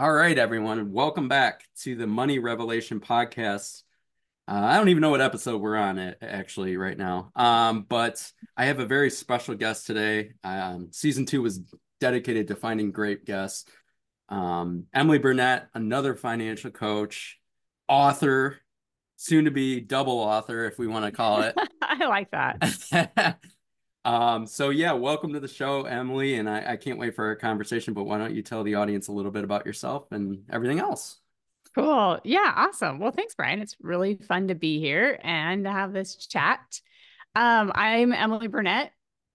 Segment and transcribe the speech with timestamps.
[0.00, 0.92] All right, everyone.
[0.92, 3.82] Welcome back to the Money Revelation podcast.
[4.46, 7.32] Uh, I don't even know what episode we're on it actually right now.
[7.34, 8.24] Um, but
[8.56, 10.34] I have a very special guest today.
[10.44, 11.60] Um, season two was
[11.98, 13.68] dedicated to finding great guests.
[14.28, 17.40] Um, Emily Burnett, another financial coach,
[17.88, 18.56] author,
[19.16, 21.56] soon to be double author, if we want to call it.
[21.82, 23.40] I like that.
[24.04, 27.36] Um, so yeah, welcome to the show, Emily, and I, I can't wait for our
[27.36, 27.94] conversation.
[27.94, 31.18] But why don't you tell the audience a little bit about yourself and everything else?
[31.74, 32.18] Cool.
[32.24, 32.98] Yeah, awesome.
[32.98, 33.60] Well, thanks, Brian.
[33.60, 36.80] It's really fun to be here and to have this chat.
[37.34, 38.92] Um, I'm Emily Burnett.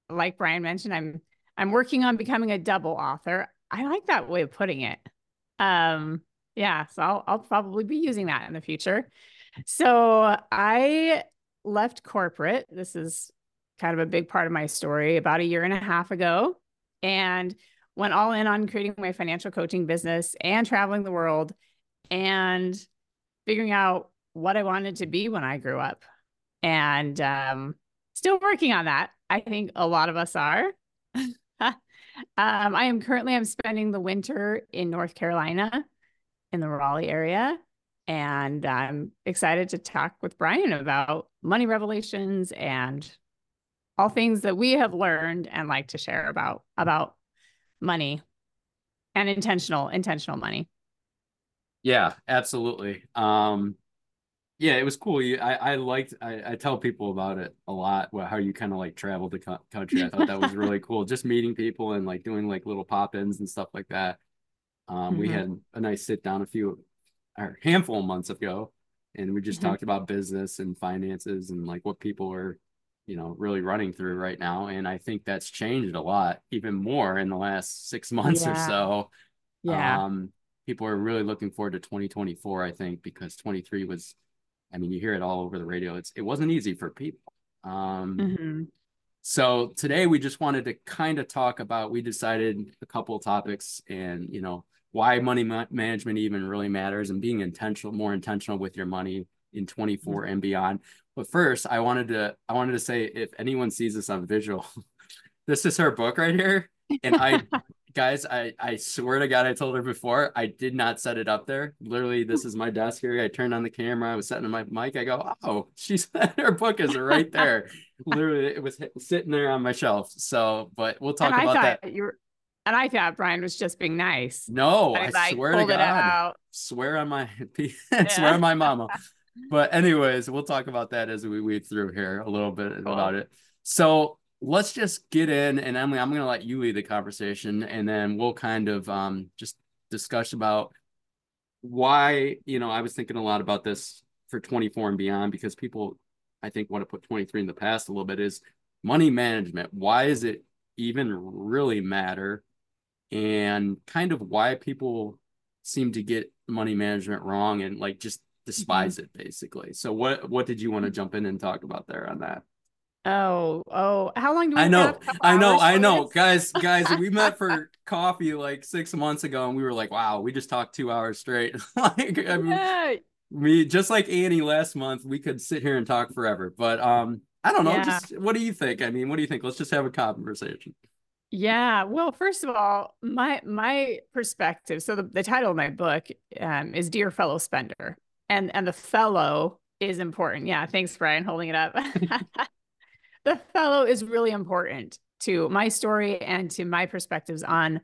[0.09, 1.21] Like Brian mentioned, I'm
[1.55, 3.47] I'm working on becoming a double author.
[3.69, 4.99] I like that way of putting it.
[5.59, 6.21] Um,
[6.55, 9.09] yeah, so I'll I'll probably be using that in the future.
[9.65, 11.23] So I
[11.63, 12.67] left corporate.
[12.71, 13.31] This is
[13.83, 16.55] kind of a big part of my story about a year and a half ago
[17.01, 17.53] and
[17.97, 21.53] went all in on creating my financial coaching business and traveling the world
[22.09, 22.79] and
[23.45, 26.05] figuring out what I wanted to be when I grew up.
[26.61, 27.75] And um,
[28.13, 29.09] still working on that.
[29.29, 30.71] I think a lot of us are.
[31.59, 31.75] um,
[32.37, 35.83] I am currently I'm spending the winter in North Carolina
[36.53, 37.57] in the Raleigh area.
[38.07, 43.13] And I'm excited to talk with Brian about money revelations and
[43.97, 47.15] all things that we have learned and like to share about about
[47.79, 48.21] money
[49.15, 50.67] and intentional intentional money.
[51.83, 53.03] Yeah absolutely.
[53.15, 53.75] Um
[54.59, 55.21] yeah it was cool.
[55.21, 58.71] You, i i liked I, I tell people about it a lot how you kind
[58.71, 60.03] of like traveled the co- country.
[60.03, 63.39] I thought that was really cool just meeting people and like doing like little pop-ins
[63.39, 64.17] and stuff like that.
[64.87, 65.17] Um mm-hmm.
[65.19, 66.83] we had a nice sit down a few
[67.37, 68.71] or handful of months ago
[69.15, 69.69] and we just mm-hmm.
[69.69, 72.59] talked about business and finances and like what people are
[73.05, 76.73] you know really running through right now and i think that's changed a lot even
[76.73, 78.51] more in the last six months yeah.
[78.51, 79.09] or so
[79.63, 80.29] yeah um
[80.65, 84.15] people are really looking forward to 2024 i think because 23 was
[84.73, 87.33] i mean you hear it all over the radio it's it wasn't easy for people
[87.63, 88.63] um mm-hmm.
[89.21, 93.23] so today we just wanted to kind of talk about we decided a couple of
[93.23, 98.13] topics and you know why money ma- management even really matters and being intentional more
[98.13, 100.79] intentional with your money in 24 and beyond.
[101.15, 104.65] But first, I wanted to I wanted to say if anyone sees this on visual,
[105.47, 106.69] this is her book right here.
[107.03, 107.43] And I
[107.93, 111.27] guys, I I swear to God, I told her before, I did not set it
[111.27, 111.75] up there.
[111.81, 113.21] Literally, this is my desk here.
[113.21, 114.95] I turned on the camera, I was setting my mic.
[114.95, 117.69] I go, oh, she's her book is right there.
[118.05, 120.11] Literally, it was sitting there on my shelf.
[120.15, 121.93] So, but we'll talk and about that.
[121.93, 122.17] You are
[122.65, 124.45] and I thought Brian was just being nice.
[124.47, 126.33] No, I, I swear to God.
[126.51, 127.29] Swear on my
[128.07, 128.87] swear on my mama
[129.49, 133.15] but anyways, we'll talk about that as we weave through here a little bit about
[133.15, 133.29] it.
[133.63, 137.87] So let's just get in and Emily, I'm gonna let you lead the conversation and
[137.87, 139.57] then we'll kind of um just
[139.89, 140.73] discuss about
[141.61, 145.55] why, you know, I was thinking a lot about this for 24 and beyond because
[145.55, 145.97] people
[146.41, 148.41] I think want to put 23 in the past a little bit is
[148.83, 149.73] money management.
[149.73, 150.43] Why is it
[150.77, 152.43] even really matter?
[153.11, 155.19] And kind of why people
[155.61, 159.05] seem to get money management wrong and like just despise mm-hmm.
[159.05, 159.73] it basically.
[159.73, 162.43] So what what did you want to jump in and talk about there on that?
[163.05, 166.05] Oh, oh, how long do we I know, I know, I know.
[166.05, 170.21] Guys, guys, we met for coffee like six months ago and we were like, wow,
[170.21, 171.53] we just talked two hours straight.
[171.75, 172.93] like I mean yeah.
[173.29, 176.53] we just like Annie last month, we could sit here and talk forever.
[176.57, 177.83] But um, I don't know, yeah.
[177.83, 178.81] just what do you think?
[178.81, 179.43] I mean, what do you think?
[179.43, 180.73] Let's just have a conversation.
[181.29, 181.83] Yeah.
[181.85, 184.81] Well, first of all, my my perspective.
[184.83, 186.07] So the, the title of my book
[186.39, 187.97] um, is Dear Fellow Spender
[188.33, 190.47] and and the fellow is important.
[190.47, 191.73] Yeah, thanks, Brian, holding it up.
[193.25, 197.81] the fellow is really important to my story and to my perspectives on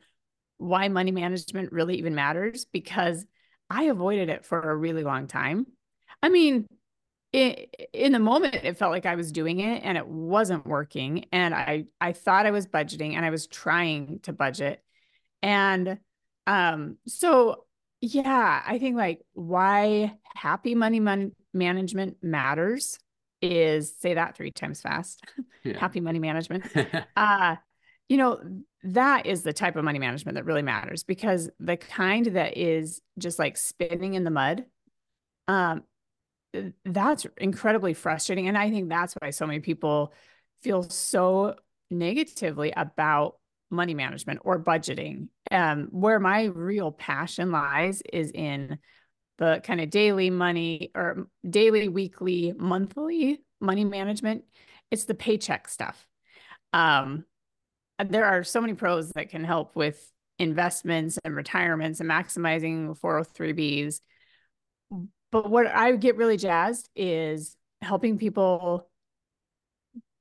[0.57, 3.25] why money management really even matters because
[3.69, 5.67] I avoided it for a really long time.
[6.21, 6.67] I mean,
[7.31, 11.25] it, in the moment it felt like I was doing it and it wasn't working
[11.31, 14.83] and I I thought I was budgeting and I was trying to budget
[15.43, 15.99] and
[16.47, 17.65] um so
[18.01, 22.99] yeah, I think like why happy money man- management matters
[23.41, 25.23] is say that three times fast.
[25.61, 25.77] Yeah.
[25.77, 26.63] happy money management.
[27.17, 27.57] uh
[28.07, 28.39] you know,
[28.83, 33.01] that is the type of money management that really matters because the kind that is
[33.17, 34.63] just like spinning in the mud
[35.49, 35.83] um
[36.85, 40.13] that's incredibly frustrating and I think that's why so many people
[40.63, 41.55] feel so
[41.91, 43.35] negatively about
[43.69, 45.27] money management or budgeting.
[45.51, 48.77] Um, where my real passion lies is in
[49.39, 54.43] the kind of daily money or daily, weekly, monthly money management.
[54.91, 56.07] It's the paycheck stuff.
[56.73, 57.25] Um,
[57.97, 63.99] there are so many pros that can help with investments and retirements and maximizing 403bs.
[65.31, 68.89] But what I get really jazzed is helping people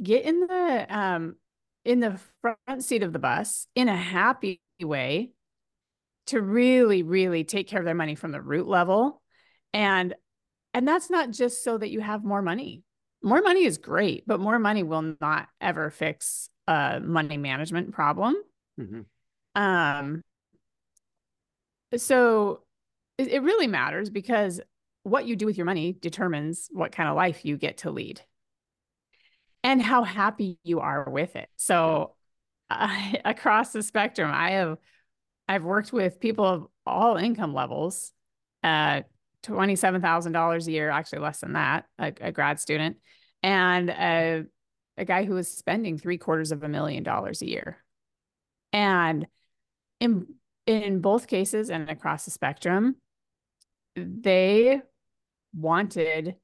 [0.02, 1.36] get in the um
[1.84, 5.30] in the front seat of the bus in a happy way
[6.26, 9.22] to really really take care of their money from the root level
[9.72, 10.14] and
[10.74, 12.82] and that's not just so that you have more money
[13.22, 18.36] more money is great but more money will not ever fix a money management problem
[18.78, 19.00] mm-hmm.
[19.60, 20.22] um
[21.96, 22.62] so
[23.16, 24.60] it, it really matters because
[25.02, 28.20] what you do with your money determines what kind of life you get to lead
[29.64, 31.48] and how happy you are with it.
[31.56, 32.14] So
[32.70, 34.78] uh, across the spectrum, I have
[35.48, 38.12] I've worked with people of all income levels,
[38.62, 39.02] uh,
[39.42, 42.98] twenty-seven thousand dollars a year, actually less than that, a, a grad student,
[43.42, 44.44] and a,
[44.96, 47.78] a guy who was spending three quarters of a million dollars a year.
[48.72, 49.26] And
[50.00, 50.26] in
[50.66, 52.96] in both cases and across the spectrum,
[53.96, 54.82] they
[55.54, 56.36] wanted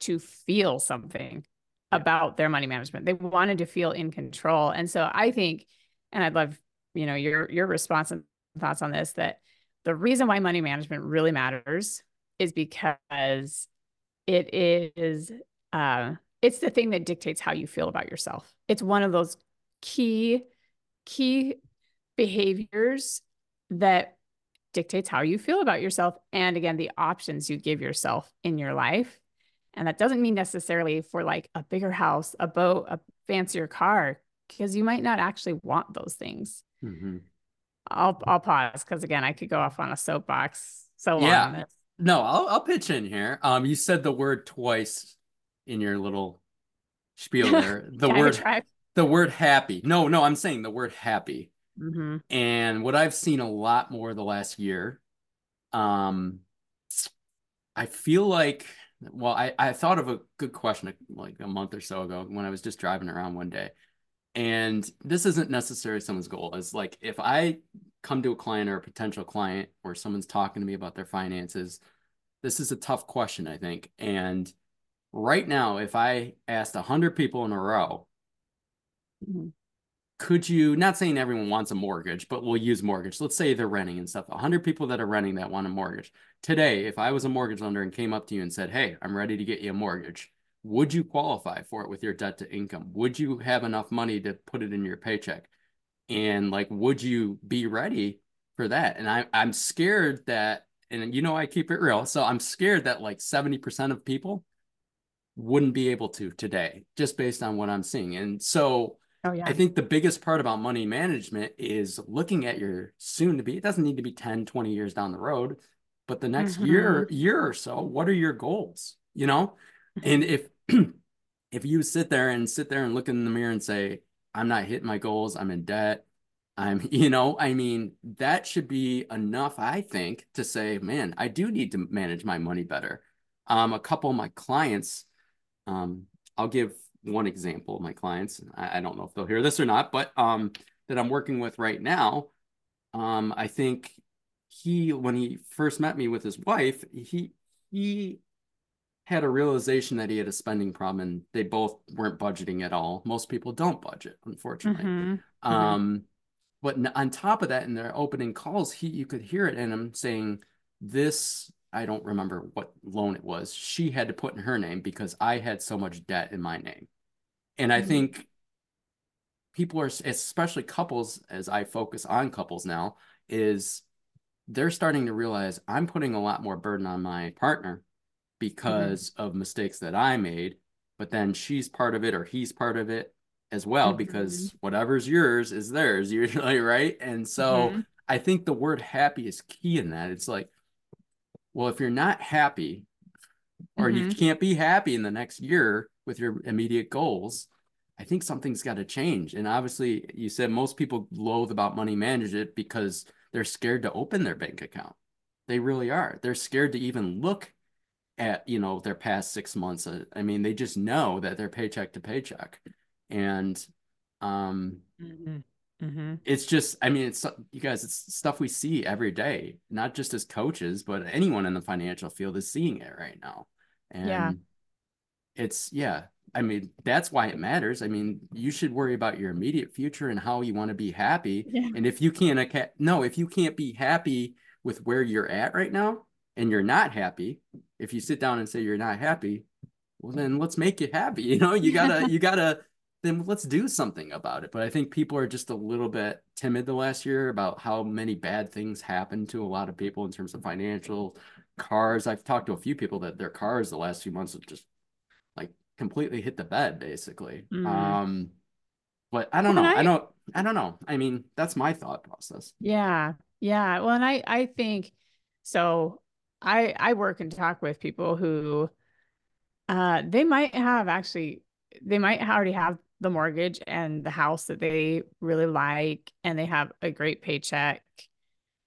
[0.00, 1.44] to feel something
[1.92, 3.06] about their money management.
[3.06, 4.70] They wanted to feel in control.
[4.70, 5.66] And so I think,
[6.12, 6.60] and I'd love,
[6.94, 8.24] you know, your your response and
[8.58, 9.40] thoughts on this, that
[9.84, 12.02] the reason why money management really matters
[12.38, 13.68] is because
[14.26, 15.30] it is
[15.72, 18.52] uh it's the thing that dictates how you feel about yourself.
[18.68, 19.36] It's one of those
[19.80, 20.42] key
[21.04, 21.54] key
[22.16, 23.22] behaviors
[23.70, 24.16] that
[24.72, 28.74] dictates how you feel about yourself and again the options you give yourself in your
[28.74, 29.20] life
[29.76, 34.18] and that doesn't mean necessarily for like a bigger house, a boat, a fancier car,
[34.48, 36.62] because you might not actually want those things.
[36.82, 37.18] Mm-hmm.
[37.90, 41.22] I'll I'll pause because again, I could go off on a soapbox so long.
[41.22, 41.64] Yeah.
[41.98, 43.38] No, I'll I'll pitch in here.
[43.42, 45.16] Um, you said the word twice
[45.66, 46.40] in your little
[47.16, 47.88] spiel there.
[47.92, 48.42] The word
[48.94, 49.82] the word happy.
[49.84, 51.52] No, no, I'm saying the word happy.
[51.78, 52.16] Mm-hmm.
[52.30, 55.00] And what I've seen a lot more the last year,
[55.72, 56.40] um,
[57.74, 58.64] I feel like
[59.00, 62.44] well, I, I thought of a good question like a month or so ago when
[62.44, 63.70] I was just driving around one day.
[64.34, 66.54] And this isn't necessarily someone's goal.
[66.54, 67.58] It's like if I
[68.02, 71.06] come to a client or a potential client or someone's talking to me about their
[71.06, 71.80] finances,
[72.42, 73.90] this is a tough question, I think.
[73.98, 74.52] And
[75.12, 78.06] right now, if I asked 100 people in a row,
[79.26, 79.48] mm-hmm
[80.18, 83.68] could you not saying everyone wants a mortgage but we'll use mortgage let's say they're
[83.68, 86.12] renting and stuff 100 people that are renting that want a mortgage
[86.46, 88.96] today if i was a mortgage lender and came up to you and said hey
[89.02, 90.30] i'm ready to get you a mortgage
[90.66, 92.90] would you qualify for it with your debt to income?
[92.94, 95.48] Would you have enough money to put it in your paycheck?
[96.08, 98.20] And like would you be ready
[98.56, 98.96] for that?
[98.98, 102.84] And I, i'm scared that and you know i keep it real so i'm scared
[102.84, 104.44] that like 70% of people
[105.36, 108.16] wouldn't be able to today just based on what i'm seeing.
[108.16, 109.44] And so Oh, yeah.
[109.44, 113.56] I think the biggest part about money management is looking at your soon to be,
[113.56, 115.56] it doesn't need to be 10, 20 years down the road,
[116.06, 116.66] but the next mm-hmm.
[116.66, 118.96] year, year or so, what are your goals?
[119.14, 119.54] You know?
[120.02, 120.48] And if
[121.52, 124.00] if you sit there and sit there and look in the mirror and say,
[124.34, 126.04] I'm not hitting my goals, I'm in debt,
[126.56, 131.28] I'm, you know, I mean, that should be enough, I think, to say, man, I
[131.28, 133.02] do need to manage my money better.
[133.46, 135.04] Um, a couple of my clients,
[135.66, 136.04] um,
[136.36, 138.40] I'll give one example of my clients.
[138.54, 140.52] I, I, don't know if they'll hear this or not, but um,
[140.88, 142.28] that I'm working with right now.
[142.92, 143.92] Um, I think
[144.62, 147.32] he, when he first met me with his wife, he
[147.70, 148.20] he
[149.04, 152.72] had a realization that he had a spending problem, and they both weren't budgeting at
[152.72, 153.02] all.
[153.04, 154.84] Most people don't budget, unfortunately.
[154.84, 155.12] Mm-hmm.
[155.12, 155.52] mm-hmm.
[155.52, 156.02] Um,
[156.62, 159.72] but on top of that, in their opening calls, he you could hear it in
[159.72, 160.40] him saying,
[160.80, 163.52] "This I don't remember what loan it was.
[163.52, 166.56] She had to put in her name because I had so much debt in my
[166.56, 166.88] name.
[167.58, 167.88] And I mm-hmm.
[167.88, 168.26] think
[169.54, 172.96] people are, especially couples, as I focus on couples now,
[173.28, 173.82] is
[174.48, 177.82] they're starting to realize I'm putting a lot more burden on my partner
[178.38, 179.22] because mm-hmm.
[179.22, 180.56] of mistakes that I made,
[180.98, 183.12] but then she's part of it or he's part of it
[183.52, 183.98] as well mm-hmm.
[183.98, 186.96] because whatever's yours is theirs usually, right?
[187.00, 187.80] And so mm-hmm.
[188.08, 190.10] I think the word happy is key in that.
[190.10, 190.48] It's like,
[191.54, 192.84] well, if you're not happy
[193.76, 194.18] or you mm-hmm.
[194.18, 197.48] can't be happy in the next year, with your immediate goals,
[197.98, 199.34] I think something's got to change.
[199.34, 203.04] And obviously, you said most people loathe about money management because
[203.36, 204.94] they're scared to open their bank account.
[205.46, 206.18] They really are.
[206.22, 207.52] They're scared to even look
[208.16, 209.86] at you know their past six months.
[210.14, 212.62] I mean, they just know that they're paycheck to paycheck,
[213.10, 213.62] and
[214.22, 215.36] um, mm-hmm.
[215.84, 216.14] Mm-hmm.
[216.24, 216.78] it's just.
[216.80, 217.84] I mean, it's you guys.
[217.84, 222.08] It's stuff we see every day, not just as coaches, but anyone in the financial
[222.08, 223.48] field is seeing it right now.
[223.90, 224.32] And yeah
[225.36, 226.04] it's yeah
[226.36, 227.80] I mean, that's why it matters.
[227.80, 230.92] I mean, you should worry about your immediate future and how you want to be
[230.92, 231.46] happy.
[231.48, 231.70] Yeah.
[231.74, 232.38] And if you can't,
[232.78, 236.04] no, if you can't be happy with where you're at right now
[236.36, 237.40] and you're not happy,
[237.78, 239.44] if you sit down and say you're not happy,
[240.02, 241.22] well, then let's make you happy.
[241.22, 242.60] You know, you gotta, you gotta,
[243.02, 244.52] then let's do something about it.
[244.52, 247.82] But I think people are just a little bit timid the last year about how
[247.82, 251.16] many bad things happened to a lot of people in terms of financial
[251.56, 252.06] cars.
[252.06, 254.66] I've talked to a few people that their cars the last few months have just
[255.78, 257.44] completely hit the bed, basically.
[257.52, 257.66] Mm.
[257.66, 258.30] Um,
[259.12, 259.70] but I don't well, know.
[259.70, 260.04] I, I don't.
[260.34, 260.78] I don't know.
[260.86, 262.52] I mean, that's my thought process.
[262.60, 263.80] Yeah, yeah.
[263.80, 264.92] Well, and I, I think
[265.44, 266.00] so.
[266.42, 268.68] I, I work and talk with people who,
[269.68, 271.42] uh, they might have actually,
[271.80, 276.46] they might already have the mortgage and the house that they really like and they
[276.46, 277.82] have a great paycheck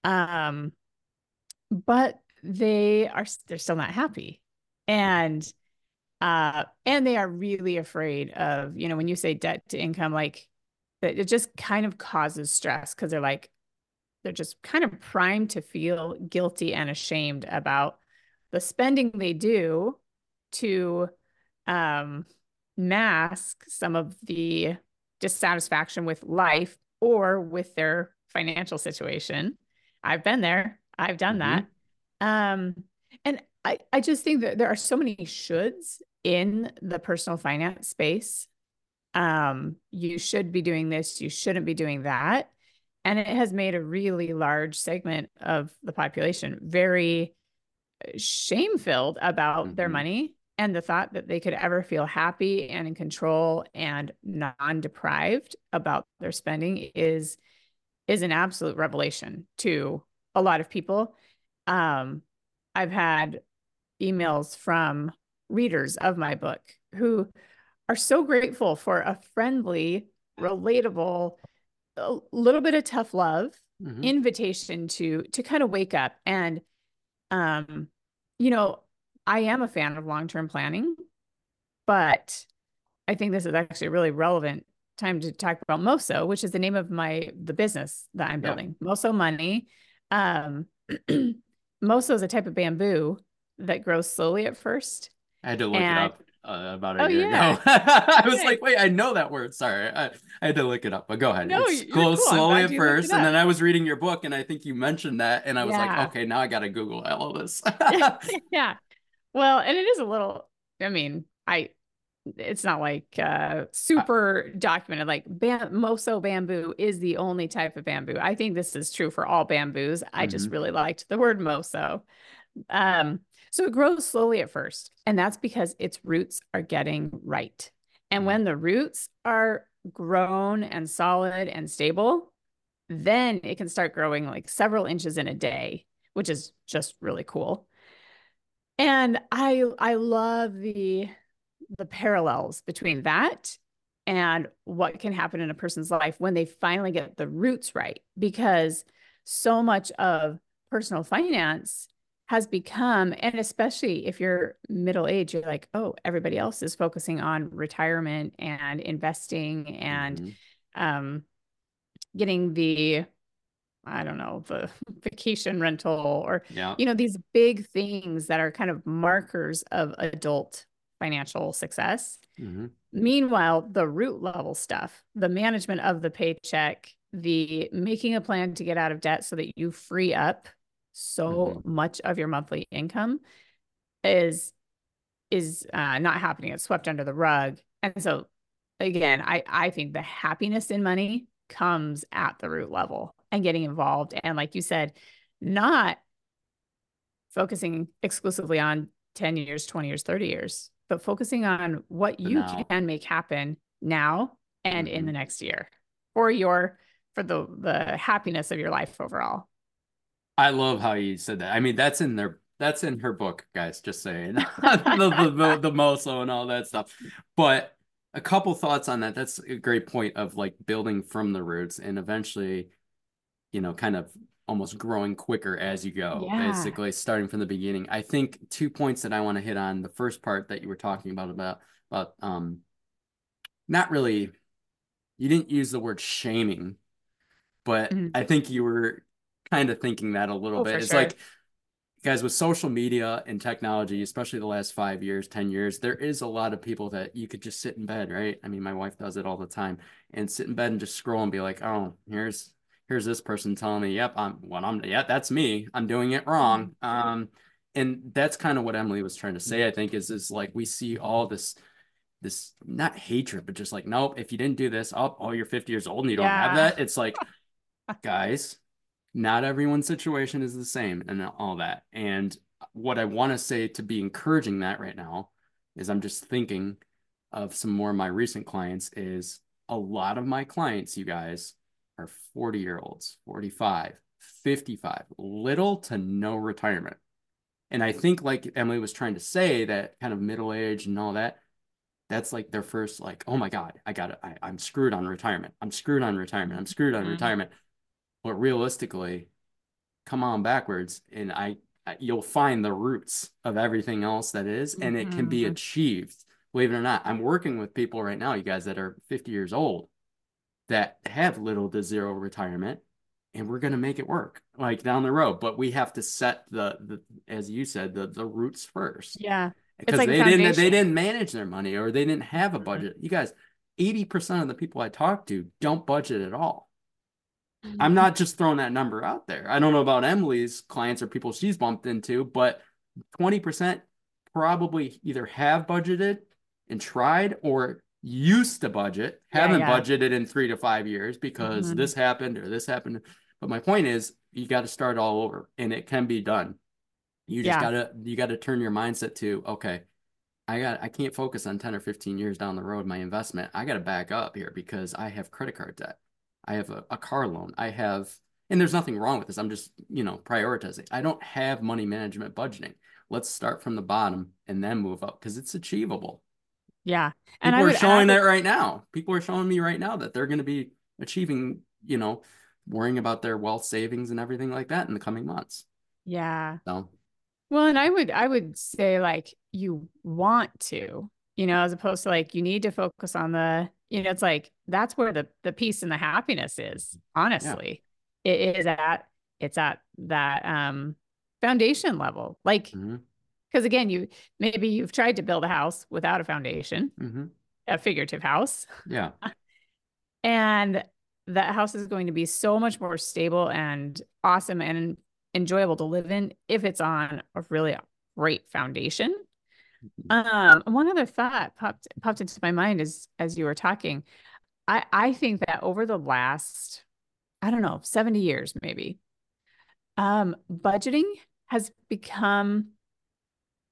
[0.04, 0.72] um
[1.70, 4.40] but they are they're still not happy
[4.86, 5.52] and
[6.20, 10.12] uh and they are really afraid of you know when you say debt to income
[10.12, 10.46] like
[11.02, 13.50] it just kind of causes stress because they're like
[14.22, 17.98] they're just kind of primed to feel guilty and ashamed about
[18.52, 19.96] the spending they do
[20.52, 21.08] to
[21.66, 22.26] um
[22.76, 24.76] mask some of the
[25.20, 29.56] dissatisfaction with life or with their financial situation.
[30.02, 30.80] I've been there.
[30.98, 31.64] I've done mm-hmm.
[32.20, 32.26] that.
[32.26, 32.84] Um,
[33.24, 37.88] and I, I just think that there are so many shoulds in the personal finance
[37.88, 38.46] space.
[39.14, 42.50] Um, you should be doing this, you shouldn't be doing that.
[43.04, 47.34] And it has made a really large segment of the population very
[48.16, 49.74] shame filled about mm-hmm.
[49.74, 54.12] their money and the thought that they could ever feel happy and in control and
[54.22, 57.36] non-deprived about their spending is
[58.06, 60.02] is an absolute revelation to
[60.34, 61.14] a lot of people
[61.66, 62.22] um,
[62.74, 63.40] i've had
[64.02, 65.12] emails from
[65.50, 66.60] readers of my book
[66.94, 67.28] who
[67.88, 71.36] are so grateful for a friendly relatable
[71.96, 73.52] a little bit of tough love
[73.82, 74.02] mm-hmm.
[74.02, 76.60] invitation to to kind of wake up and
[77.30, 77.88] um
[78.38, 78.80] you know
[79.30, 80.96] I am a fan of long term planning,
[81.86, 82.44] but
[83.06, 84.66] I think this is actually a really relevant
[84.98, 88.40] time to talk about Moso, which is the name of my the business that I'm
[88.40, 88.74] building.
[88.80, 88.88] Yeah.
[88.88, 89.68] Moso Money.
[90.10, 90.66] Um,
[91.84, 93.18] Moso is a type of bamboo
[93.58, 95.10] that grows slowly at first.
[95.42, 97.52] I had to look and, it up uh, about a oh, year yeah.
[97.52, 97.62] ago.
[97.66, 99.54] I was like, wait, I know that word.
[99.54, 100.06] Sorry, I,
[100.40, 101.48] I had to look it up, but go ahead.
[101.48, 102.16] No, it's cool.
[102.16, 105.20] slowly at first, and then I was reading your book, and I think you mentioned
[105.20, 105.98] that, and I was yeah.
[105.98, 107.62] like, okay, now I got to Google all of this.
[108.50, 108.74] yeah,
[109.34, 110.48] well, and it is a little,
[110.80, 111.70] I mean, I,
[112.36, 117.84] it's not like uh super documented like bam- moso bamboo is the only type of
[117.84, 120.30] bamboo i think this is true for all bamboos i mm-hmm.
[120.30, 122.02] just really liked the word moso
[122.68, 127.70] um so it grows slowly at first and that's because its roots are getting right.
[128.10, 128.26] And mm.
[128.26, 132.32] when the roots are grown and solid and stable
[132.88, 137.24] then it can start growing like several inches in a day which is just really
[137.24, 137.66] cool.
[138.78, 141.08] And i i love the
[141.78, 143.56] the parallels between that
[144.06, 148.00] and what can happen in a person's life when they finally get the roots right
[148.18, 148.84] because
[149.24, 150.40] so much of
[150.70, 151.88] personal finance
[152.30, 157.20] has become and especially if you're middle age you're like oh everybody else is focusing
[157.20, 160.82] on retirement and investing and mm-hmm.
[160.82, 161.22] um,
[162.16, 163.04] getting the
[163.84, 164.68] I don't know, the
[165.02, 166.74] vacation rental or, yeah.
[166.76, 170.66] you know, these big things that are kind of markers of adult
[170.98, 172.18] financial success.
[172.38, 172.66] Mm-hmm.
[172.92, 178.64] Meanwhile, the root level stuff, the management of the paycheck, the making a plan to
[178.64, 180.46] get out of debt so that you free up
[180.92, 181.74] so mm-hmm.
[181.74, 183.20] much of your monthly income
[184.04, 184.52] is
[185.30, 186.52] is uh, not happening.
[186.52, 187.58] It's swept under the rug.
[187.82, 188.26] And so
[188.78, 193.64] again, I I think the happiness in money comes at the root level and getting
[193.64, 194.14] involved.
[194.22, 194.92] And like you said,
[195.40, 195.98] not
[197.34, 202.64] focusing exclusively on 10 years, 20 years, 30 years, but focusing on what you now.
[202.68, 204.32] can make happen now
[204.64, 204.96] and mm-hmm.
[204.96, 205.18] in the mm-hmm.
[205.18, 205.70] next year
[206.14, 206.78] for your
[207.14, 209.48] for the the happiness of your life overall.
[210.36, 211.54] I love how you said that.
[211.54, 213.80] I mean, that's in their that's in her book, guys.
[213.80, 216.94] Just saying the, the, the, the Moso and all that stuff.
[217.36, 217.74] But
[218.12, 219.14] a couple thoughts on that.
[219.14, 222.68] That's a great point of like building from the roots and eventually
[223.52, 224.10] you know, kind of
[224.46, 226.48] almost growing quicker as you go, yeah.
[226.48, 227.86] basically starting from the beginning.
[227.88, 229.82] I think two points that I want to hit on.
[229.82, 231.60] The first part that you were talking about about
[231.90, 232.58] about um
[233.68, 234.30] not really
[235.18, 236.76] you didn't use the word shaming,
[237.64, 238.08] but mm-hmm.
[238.14, 239.02] I think you were
[239.50, 240.76] kind of thinking that a little oh, bit.
[240.76, 241.00] It's sure.
[241.00, 241.16] like
[242.02, 246.22] guys with social media and technology especially the last five years ten years there is
[246.22, 248.72] a lot of people that you could just sit in bed right i mean my
[248.72, 249.78] wife does it all the time
[250.14, 252.52] and sit in bed and just scroll and be like oh here's
[252.88, 256.26] here's this person telling me yep i'm what i'm yeah that's me i'm doing it
[256.26, 257.08] wrong mm-hmm.
[257.08, 257.28] um
[257.74, 260.50] and that's kind of what emily was trying to say i think is is like
[260.54, 261.54] we see all this
[262.22, 265.46] this not hatred but just like nope if you didn't do this oh, oh you're
[265.46, 266.48] 50 years old and you don't yeah.
[266.48, 267.16] have that it's like
[268.02, 268.56] guys
[269.14, 271.82] not everyone's situation is the same and all that.
[271.92, 272.36] And
[272.72, 275.30] what I want to say to be encouraging that right now
[275.76, 276.76] is I'm just thinking
[277.32, 281.54] of some more of my recent clients is a lot of my clients, you guys,
[281.98, 283.94] are 40 year olds, 45,
[284.44, 286.96] 55, little to no retirement.
[287.70, 290.98] And I think, like Emily was trying to say, that kind of middle age and
[290.98, 291.36] all that,
[292.08, 294.18] that's like their first, like, oh my God, I got it.
[294.42, 295.54] I'm screwed on retirement.
[295.62, 296.58] I'm screwed on retirement.
[296.58, 297.12] I'm screwed on mm-hmm.
[297.12, 297.50] retirement
[298.22, 299.28] but realistically
[300.06, 301.56] come on backwards and i
[301.98, 305.50] you'll find the roots of everything else that is, and it can be mm-hmm.
[305.50, 306.14] achieved.
[306.52, 309.30] Believe it or not i'm working with people right now you guys that are 50
[309.30, 309.88] years old
[310.68, 312.80] that have little to zero retirement
[313.34, 315.40] and we're going to make it work like down the road.
[315.40, 319.20] But we have to set the, the as you said the the roots first.
[319.20, 319.50] Yeah.
[319.78, 322.96] Because like they didn't they didn't manage their money or they didn't have a budget.
[323.00, 323.32] You guys
[323.78, 326.69] 80% of the people i talk to don't budget at all
[327.78, 329.46] I'm not just throwing that number out there.
[329.50, 332.62] I don't know about Emily's clients or people she's bumped into, but
[333.18, 333.80] 20%
[334.32, 336.18] probably either have budgeted
[336.68, 339.70] and tried or used to budget, haven't yeah.
[339.70, 341.78] budgeted in three to five years because mm-hmm.
[341.78, 343.00] this happened or this happened.
[343.40, 346.54] But my point is, you got to start all over and it can be done.
[347.26, 347.62] You just yeah.
[347.62, 349.82] gotta you gotta turn your mindset to okay,
[350.48, 353.50] I got I can't focus on 10 or 15 years down the road my investment.
[353.54, 355.98] I gotta back up here because I have credit card debt.
[356.50, 357.52] I have a, a car loan.
[357.56, 358.12] I have,
[358.50, 359.38] and there's nothing wrong with this.
[359.38, 360.88] I'm just, you know, prioritizing.
[360.90, 362.74] I don't have money management budgeting.
[363.08, 366.24] Let's start from the bottom and then move up because it's achievable.
[366.84, 367.12] Yeah.
[367.40, 368.82] And people are showing that right now.
[368.92, 372.22] People are showing me right now that they're going to be achieving, you know,
[372.66, 375.66] worrying about their wealth savings and everything like that in the coming months.
[376.04, 376.58] Yeah.
[376.66, 376.88] So
[377.48, 382.02] well, and I would I would say like you want to, you know, as opposed
[382.04, 385.26] to like you need to focus on the you know, it's like that's where the
[385.42, 386.96] the peace and the happiness is.
[387.14, 387.82] Honestly,
[388.24, 388.32] yeah.
[388.32, 389.04] it is at
[389.40, 390.96] it's at that um
[391.40, 392.38] foundation level.
[392.44, 393.64] Like, because mm-hmm.
[393.64, 397.24] again, you maybe you've tried to build a house without a foundation, mm-hmm.
[397.66, 398.66] a figurative house.
[398.86, 399.10] Yeah,
[400.24, 400.84] and
[401.26, 404.96] that house is going to be so much more stable and awesome and
[405.34, 407.76] enjoyable to live in if it's on a really
[408.16, 409.14] great foundation
[410.10, 414.04] um, one other thought popped popped into my mind as as you were talking.
[414.68, 416.84] I I think that over the last,
[417.42, 418.98] I don't know, 70 years maybe,
[419.96, 421.04] um, budgeting
[421.46, 422.68] has become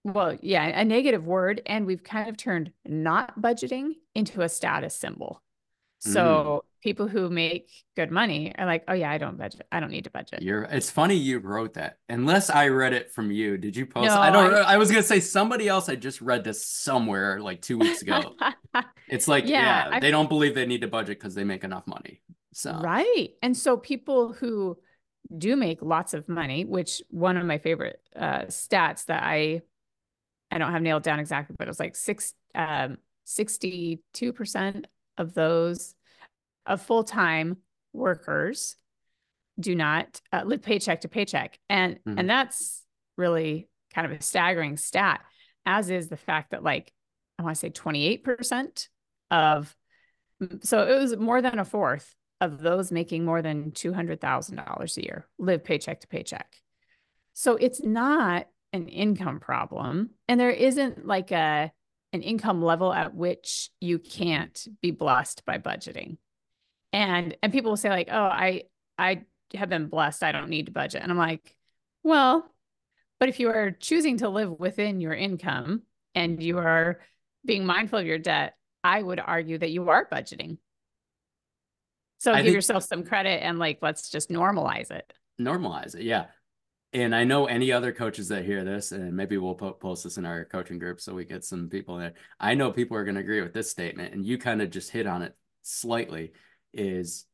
[0.04, 4.94] well, yeah, a negative word, and we've kind of turned not budgeting into a status
[4.94, 5.42] symbol.
[5.98, 6.67] So mm.
[6.80, 9.66] People who make good money are like, oh yeah, I don't budget.
[9.72, 10.42] I don't need to budget.
[10.42, 11.98] You're it's funny you wrote that.
[12.08, 13.58] Unless I read it from you.
[13.58, 14.06] Did you post?
[14.06, 17.40] No, I don't I, I, was gonna say somebody else I just read this somewhere
[17.40, 18.34] like two weeks ago.
[19.08, 21.86] it's like, yeah, yeah they don't believe they need to budget because they make enough
[21.86, 22.20] money.
[22.52, 23.30] So right.
[23.42, 24.78] And so people who
[25.36, 29.62] do make lots of money, which one of my favorite uh, stats that I
[30.50, 34.84] I don't have nailed down exactly, but it was like six um 62%
[35.18, 35.94] of those
[36.68, 37.56] of full-time
[37.92, 38.76] workers
[39.58, 42.18] do not uh, live paycheck to paycheck and mm-hmm.
[42.18, 42.84] and that's
[43.16, 45.20] really kind of a staggering stat
[45.66, 46.92] as is the fact that like
[47.38, 48.86] i want to say 28%
[49.32, 49.74] of
[50.62, 55.26] so it was more than a fourth of those making more than $200,000 a year
[55.38, 56.54] live paycheck to paycheck.
[57.34, 61.72] So it's not an income problem and there isn't like a
[62.12, 66.16] an income level at which you can't be blessed by budgeting.
[66.92, 68.64] And and people will say like, "Oh, I
[68.98, 69.22] I
[69.54, 70.22] have been blessed.
[70.22, 71.54] I don't need to budget." And I'm like,
[72.02, 72.50] "Well,
[73.20, 75.82] but if you are choosing to live within your income
[76.14, 77.00] and you are
[77.44, 80.58] being mindful of your debt, I would argue that you are budgeting.
[82.18, 85.12] So I give yourself some credit and like let's just normalize it.
[85.40, 86.02] Normalize it.
[86.02, 86.26] Yeah
[86.92, 90.24] and I know any other coaches that hear this, and maybe we'll post this in
[90.24, 92.14] our coaching group so we get some people there.
[92.40, 94.90] I know people are going to agree with this statement, and you kind of just
[94.90, 96.32] hit on it slightly.
[96.72, 97.24] Is,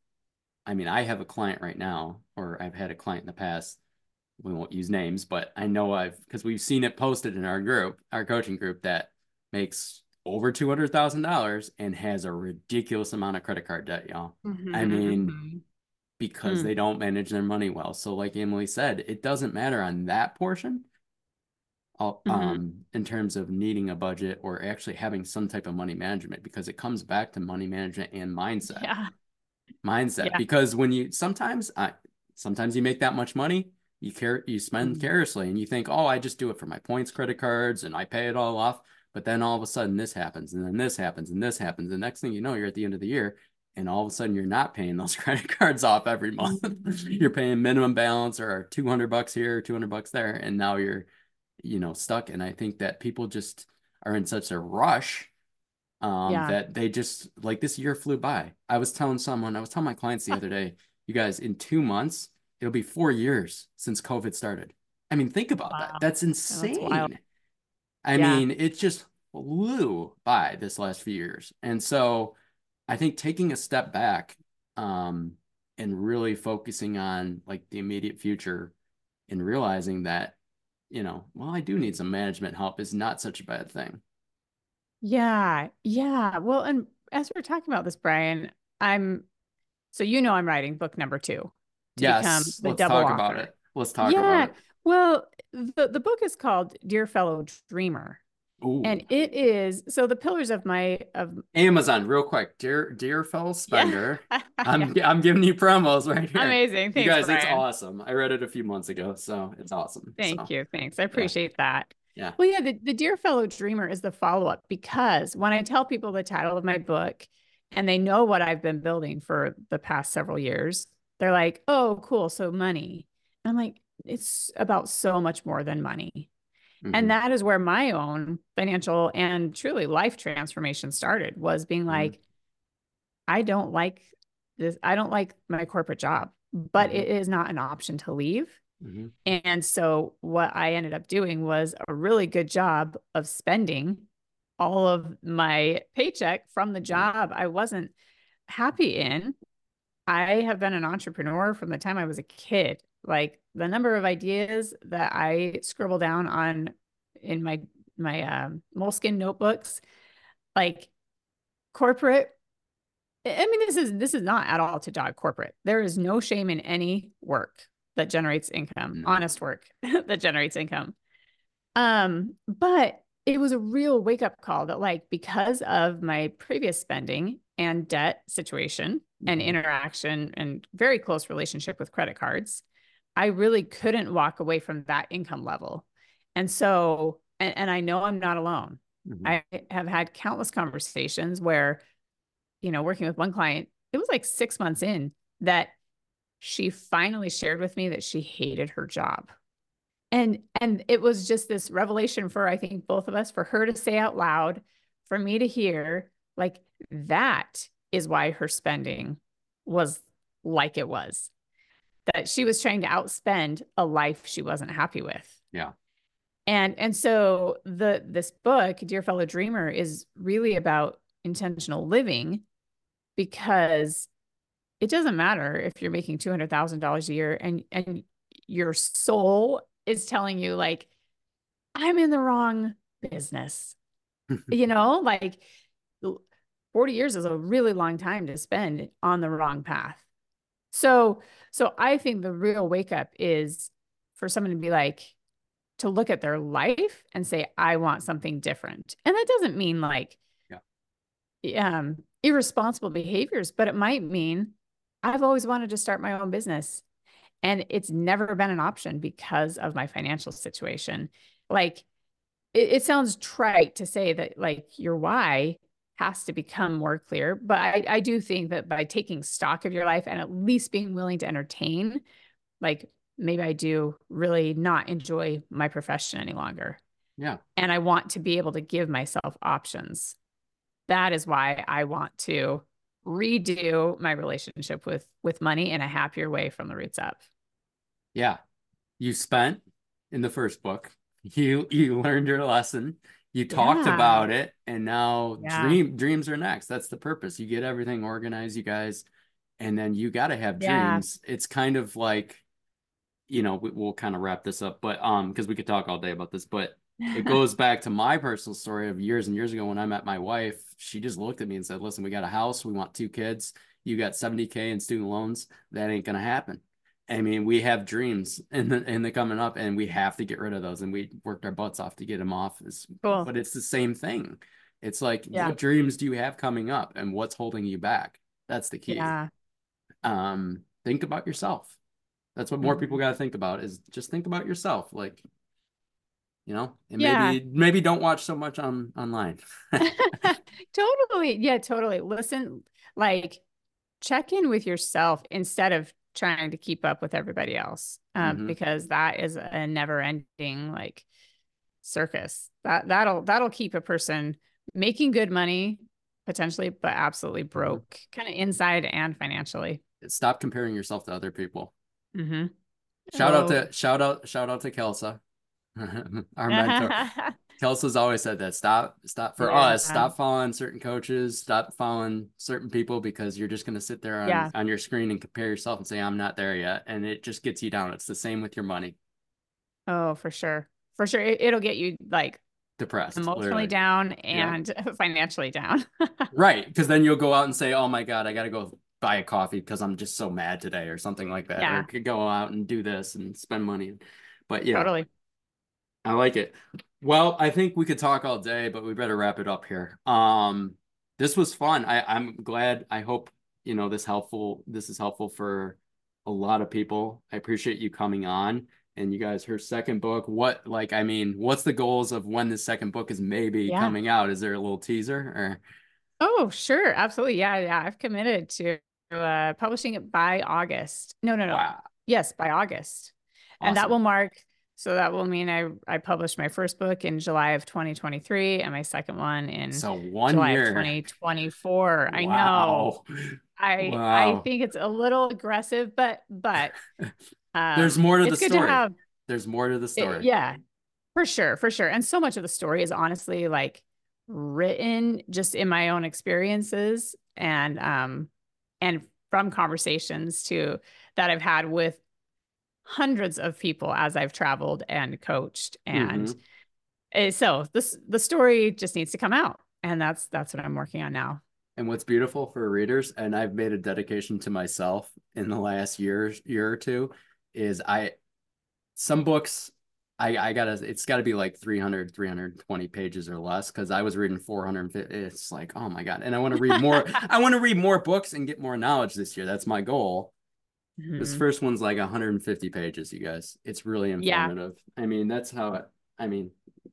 [0.66, 3.32] I mean, I have a client right now, or I've had a client in the
[3.32, 3.78] past.
[4.42, 7.60] We won't use names, but I know I've because we've seen it posted in our
[7.60, 9.10] group, our coaching group, that
[9.52, 14.08] makes over two hundred thousand dollars and has a ridiculous amount of credit card debt,
[14.08, 14.36] y'all.
[14.46, 15.26] Mm-hmm, I mean.
[15.28, 15.58] Mm-hmm
[16.18, 16.62] because mm.
[16.62, 17.92] they don't manage their money well.
[17.92, 20.84] So, like Emily said, it doesn't matter on that portion.
[22.00, 22.30] Uh, mm-hmm.
[22.30, 26.42] Um, in terms of needing a budget or actually having some type of money management,
[26.42, 28.82] because it comes back to money management and mindset.
[28.82, 29.08] Yeah.
[29.86, 30.30] Mindset.
[30.30, 30.38] Yeah.
[30.38, 31.92] Because when you sometimes I
[32.34, 35.00] sometimes you make that much money, you care you spend mm-hmm.
[35.00, 37.94] carelessly and you think, oh, I just do it for my points credit cards and
[37.94, 38.80] I pay it all off.
[39.12, 41.90] But then all of a sudden this happens and then this happens and this happens.
[41.90, 43.36] The next thing you know, you're at the end of the year
[43.76, 46.62] and all of a sudden you're not paying those credit cards off every month.
[46.62, 47.10] Mm-hmm.
[47.12, 51.06] you're paying minimum balance or 200 bucks here, 200 bucks there, and now you're,
[51.62, 52.30] you know, stuck.
[52.30, 53.66] And I think that people just
[54.02, 55.30] are in such a rush
[56.04, 56.48] um, yeah.
[56.48, 58.52] that they just like this year flew by.
[58.68, 60.74] I was telling someone, I was telling my clients the other day,
[61.06, 62.28] you guys, in two months,
[62.60, 64.74] it'll be four years since COVID started.
[65.10, 65.78] I mean, think about wow.
[65.80, 65.94] that.
[66.00, 66.90] That's insane.
[66.90, 67.14] That's
[68.04, 68.36] I yeah.
[68.36, 71.54] mean, it just flew by this last few years.
[71.62, 72.36] And so,
[72.86, 74.36] I think taking a step back
[74.76, 75.32] um,
[75.78, 78.74] and really focusing on like the immediate future
[79.30, 80.34] and realizing that,
[80.90, 84.02] you know, well, I do need some management help is not such a bad thing.
[85.06, 85.68] Yeah.
[85.82, 86.38] Yeah.
[86.38, 89.24] Well, and as we're talking about this, Brian, I'm
[89.90, 91.52] so you know I'm writing book number two
[91.98, 93.14] to yes, become the let's double talk author.
[93.14, 93.54] about it.
[93.74, 94.20] Let's talk yeah.
[94.20, 94.54] about it.
[94.82, 98.18] Well, the, the book is called Dear Fellow Dreamer.
[98.64, 98.80] Ooh.
[98.82, 103.52] And it is so the pillars of my of Amazon, real quick, dear dear fellow
[103.52, 104.20] spender.
[104.32, 104.40] Yeah.
[104.58, 106.40] I'm I'm giving you promos right here.
[106.40, 107.26] Amazing, thanks, you guys.
[107.26, 107.40] Brian.
[107.42, 108.02] It's awesome.
[108.06, 110.14] I read it a few months ago, so it's awesome.
[110.16, 110.98] Thank so, you, thanks.
[110.98, 111.82] I appreciate yeah.
[111.82, 111.94] that.
[112.14, 112.32] Yeah.
[112.36, 115.84] Well, yeah, the, the dear fellow dreamer is the follow up because when I tell
[115.84, 117.26] people the title of my book
[117.72, 120.86] and they know what I've been building for the past several years,
[121.18, 123.06] they're like, "Oh, cool, so money."
[123.44, 126.30] I'm like, "It's about so much more than money."
[126.84, 126.94] Mm-hmm.
[126.94, 131.90] And that is where my own financial and truly life transformation started was being mm-hmm.
[131.90, 132.20] like, mm-hmm.
[133.28, 134.02] I don't like
[134.58, 134.76] this.
[134.82, 136.98] I don't like my corporate job, but mm-hmm.
[136.98, 138.48] it is not an option to leave.
[138.84, 139.06] Mm-hmm.
[139.26, 143.98] And so what I ended up doing was a really good job of spending
[144.58, 146.84] all of my paycheck from the mm-hmm.
[146.84, 147.92] job I wasn't
[148.46, 149.34] happy in.
[150.06, 152.82] I have been an entrepreneur from the time I was a kid.
[153.06, 156.70] Like the number of ideas that I scribble down on
[157.22, 157.60] in my
[157.96, 159.80] my um, moleskin notebooks,
[160.56, 160.88] like
[161.72, 162.30] corporate.
[163.26, 165.54] I mean, this is this is not at all to dog corporate.
[165.64, 169.08] There is no shame in any work that generates income, no.
[169.08, 170.94] honest work that generates income.
[171.76, 176.80] Um, but it was a real wake up call that, like, because of my previous
[176.80, 179.28] spending and debt situation mm-hmm.
[179.28, 182.62] and interaction and very close relationship with credit cards,
[183.16, 185.84] I really couldn't walk away from that income level.
[186.36, 188.78] And so, and, and I know I'm not alone.
[189.08, 189.26] Mm-hmm.
[189.26, 191.80] I have had countless conversations where,
[192.60, 195.68] you know, working with one client, it was like six months in that
[196.38, 199.30] she finally shared with me that she hated her job.
[200.12, 203.66] And and it was just this revelation for I think both of us for her
[203.66, 204.62] to say out loud,
[205.08, 209.16] for me to hear like that is why her spending
[209.64, 210.00] was
[210.44, 211.30] like it was.
[212.12, 215.42] That she was trying to outspend a life she wasn't happy with.
[215.52, 215.72] Yeah
[216.46, 222.40] and and so the this book dear fellow dreamer is really about intentional living
[223.16, 224.08] because
[224.84, 228.04] it doesn't matter if you're making $200,000 a year and and
[228.46, 230.86] your soul is telling you like
[231.74, 233.76] I'm in the wrong business.
[234.50, 235.38] you know, like
[236.74, 239.96] 40 years is a really long time to spend on the wrong path.
[240.70, 243.70] So so I think the real wake up is
[244.16, 245.00] for someone to be like
[245.78, 248.96] to look at their life and say, I want something different.
[249.04, 250.18] And that doesn't mean like
[251.42, 251.78] yeah.
[251.78, 254.52] um, irresponsible behaviors, but it might mean
[255.04, 256.82] I've always wanted to start my own business.
[257.42, 261.10] And it's never been an option because of my financial situation.
[261.50, 261.84] Like
[262.54, 265.58] it, it sounds trite to say that like your why
[265.96, 267.34] has to become more clear.
[267.34, 270.72] But I, I do think that by taking stock of your life and at least
[270.72, 272.00] being willing to entertain
[272.60, 272.88] like
[273.18, 276.78] maybe I do really not enjoy my profession any longer.
[277.18, 277.36] Yeah.
[277.56, 280.16] And I want to be able to give myself options.
[280.88, 282.62] That is why I want to
[283.06, 287.18] redo my relationship with with money in a happier way from the roots up.
[288.14, 288.38] Yeah.
[288.98, 289.60] You spent
[290.12, 290.90] in the first book.
[291.22, 292.96] You you learned your lesson.
[293.32, 293.94] You talked yeah.
[293.94, 295.62] about it and now yeah.
[295.62, 296.66] dream dreams are next.
[296.66, 297.40] That's the purpose.
[297.40, 299.04] You get everything organized, you guys,
[299.58, 301.20] and then you got to have dreams.
[301.26, 301.34] Yeah.
[301.34, 302.36] It's kind of like
[303.28, 305.88] you know, we, will kind of wrap this up, but um, because we could talk
[305.88, 309.36] all day about this, but it goes back to my personal story of years and
[309.36, 310.62] years ago when I met my wife.
[310.76, 313.08] She just looked at me and said, "Listen, we got a house, we want two
[313.08, 313.52] kids.
[313.84, 316.60] you got 70k in student loans that ain't gonna happen
[317.08, 320.24] i mean we have dreams in the in the coming up and we have to
[320.24, 322.86] get rid of those and we worked our butts off to get them off it's,
[323.02, 323.24] cool.
[323.24, 324.38] but it's the same thing
[324.80, 325.48] it's like yeah.
[325.48, 328.94] what dreams do you have coming up and what's holding you back that's the key
[328.94, 329.28] yeah
[330.02, 331.76] um think about yourself
[332.36, 333.04] that's what more people mm-hmm.
[333.04, 335.22] got to think about is just think about yourself like
[336.46, 337.30] you know and yeah.
[337.30, 339.38] maybe maybe don't watch so much on online
[340.72, 342.62] totally yeah totally listen
[342.96, 343.38] like
[344.00, 348.46] check in with yourself instead of trying to keep up with everybody else um, mm-hmm.
[348.46, 351.02] because that is a never ending like
[351.82, 354.36] circus that that'll that'll keep a person
[354.74, 355.78] making good money
[356.26, 357.58] potentially but absolutely mm-hmm.
[357.58, 358.20] broke mm-hmm.
[358.20, 361.72] kind of inside and financially stop comparing yourself to other people
[362.16, 362.46] mm-hmm.
[363.16, 363.38] shout oh.
[363.38, 365.18] out to shout out shout out to kelsa
[366.36, 366.90] our mentor.
[367.60, 369.58] Kelsa's always said that stop, stop for yeah.
[369.58, 374.02] us, stop following certain coaches, stop following certain people because you're just going to sit
[374.02, 374.50] there on, yeah.
[374.54, 376.82] on your screen and compare yourself and say, I'm not there yet.
[376.86, 377.92] And it just gets you down.
[377.92, 378.96] It's the same with your money.
[379.86, 380.68] Oh, for sure.
[380.96, 381.20] For sure.
[381.20, 382.40] It, will get you like
[382.78, 383.66] depressed, emotionally literally.
[383.66, 384.92] down and yeah.
[384.98, 385.84] financially down.
[386.32, 386.72] right.
[386.74, 389.16] Cause then you'll go out and say, Oh my God, I got to go buy
[389.16, 391.60] a coffee because I'm just so mad today or something like that.
[391.60, 391.80] Yeah.
[391.80, 393.94] Or could go out and do this and spend money.
[394.48, 394.76] But yeah.
[394.76, 395.06] Totally
[396.04, 396.54] I like it.
[397.02, 399.98] Well, I think we could talk all day, but we better wrap it up here.
[400.06, 400.74] Um,
[401.18, 401.84] this was fun.
[401.84, 402.86] I, I'm glad.
[402.90, 403.30] I hope
[403.64, 404.62] you know this helpful.
[404.66, 405.78] This is helpful for
[406.26, 407.22] a lot of people.
[407.32, 408.68] I appreciate you coming on.
[408.96, 410.28] And you guys, her second book.
[410.28, 410.92] What like?
[410.92, 413.80] I mean, what's the goals of when the second book is maybe yeah.
[413.80, 414.30] coming out?
[414.30, 415.60] Is there a little teaser or?
[416.20, 417.38] Oh, sure, absolutely.
[417.38, 417.82] Yeah, yeah.
[417.84, 418.78] I've committed to
[419.10, 421.16] uh, publishing it by August.
[421.24, 421.54] No, no, no.
[421.54, 421.80] Wow.
[422.06, 423.12] Yes, by August,
[423.60, 423.68] awesome.
[423.68, 424.36] and that will mark
[424.76, 428.72] so that will mean I I published my first book in July of 2023 and
[428.72, 430.62] my second one in so one July year.
[430.62, 432.10] of 2024.
[432.12, 432.18] Wow.
[432.18, 433.04] I know.
[433.56, 434.38] I wow.
[434.38, 436.72] I think it's a little aggressive, but but
[437.54, 438.50] um, there's more to the story.
[438.50, 438.92] To have,
[439.28, 440.18] there's more to the story.
[440.18, 440.56] It, yeah,
[441.14, 441.88] for sure, for sure.
[441.88, 443.80] And so much of the story is honestly like
[444.26, 448.28] written just in my own experiences and um
[448.80, 450.78] and from conversations too
[451.16, 451.96] that I've had with
[452.84, 455.76] hundreds of people as I've traveled and coached.
[455.86, 456.34] And
[457.14, 457.30] mm-hmm.
[457.30, 459.60] so this the story just needs to come out.
[459.82, 461.40] And that's that's what I'm working on now.
[461.76, 465.98] And what's beautiful for readers, and I've made a dedication to myself in the last
[465.98, 467.10] year year or two,
[467.52, 468.12] is I
[468.94, 469.70] some books
[470.18, 474.16] I, I gotta it's gotta be like 300 320 pages or less because i was
[474.16, 477.54] reading 450 it's like oh my god and i want to read more i want
[477.54, 480.32] to read more books and get more knowledge this year that's my goal
[481.00, 481.18] Mm-hmm.
[481.18, 483.58] This first one's like 150 pages, you guys.
[483.64, 484.74] It's really informative.
[484.96, 485.02] Yeah.
[485.02, 485.84] I mean, that's how it,
[486.18, 486.50] I mean,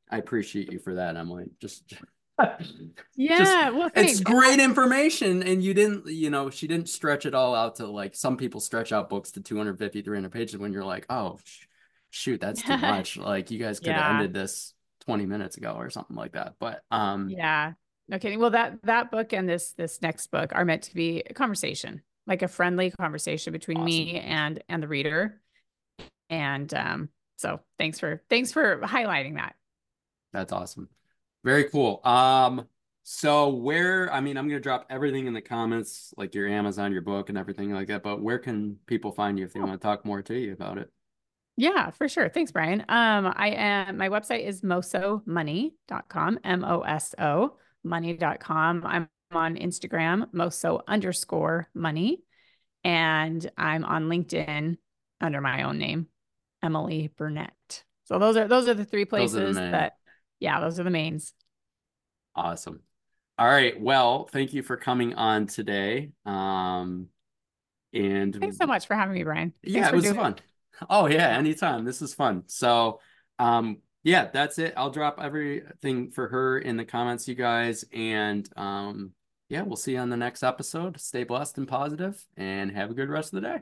[0.10, 1.46] I appreciate you for that, Emily.
[1.60, 1.94] Just
[3.16, 5.44] yeah, just, well, it's great information.
[5.44, 8.60] And you didn't, you know, she didn't stretch it all out to like some people
[8.60, 11.66] stretch out books to 250, 300 pages when you're like, oh, sh-
[12.10, 13.18] shoot, that's too much.
[13.18, 14.74] like, you guys could have ended this
[15.06, 16.56] 20 minutes ago or something like that.
[16.60, 17.74] But, um, yeah,
[18.08, 18.40] no kidding.
[18.40, 22.02] Well, that, that book and this, this next book are meant to be a conversation
[22.28, 23.86] like a friendly conversation between awesome.
[23.86, 25.42] me and and the reader.
[26.30, 29.56] And um so thanks for thanks for highlighting that.
[30.34, 30.90] That's awesome.
[31.44, 32.02] Very cool.
[32.06, 32.68] Um
[33.04, 36.92] so where i mean i'm going to drop everything in the comments like your amazon
[36.92, 39.66] your book and everything like that but where can people find you if they oh.
[39.66, 40.90] want to talk more to you about it?
[41.58, 42.30] Yeah for sure.
[42.30, 42.82] Thanks brian.
[42.82, 52.24] Um i am my website is mosomoney.com m-o-s-o money.com i'm on Instagram, moso underscore money.
[52.84, 54.78] And I'm on LinkedIn
[55.20, 56.08] under my own name,
[56.64, 57.84] Emily Burnett.
[58.06, 59.94] So those are those are the three places the that
[60.40, 61.34] yeah, those are the mains.
[62.36, 62.82] Awesome.
[63.38, 63.80] All right.
[63.80, 66.12] Well, thank you for coming on today.
[66.26, 67.08] Um
[67.94, 69.54] and thanks so much for having me, Brian.
[69.64, 70.34] Thanks yeah, it was fun.
[70.34, 70.42] It.
[70.90, 71.86] Oh yeah, anytime.
[71.86, 72.44] This is fun.
[72.48, 73.00] So
[73.38, 74.74] um yeah, that's it.
[74.76, 77.86] I'll drop everything for her in the comments, you guys.
[77.94, 79.12] And um,
[79.52, 80.98] yeah, we'll see you on the next episode.
[80.98, 83.60] Stay blessed and positive and have a good rest of the day.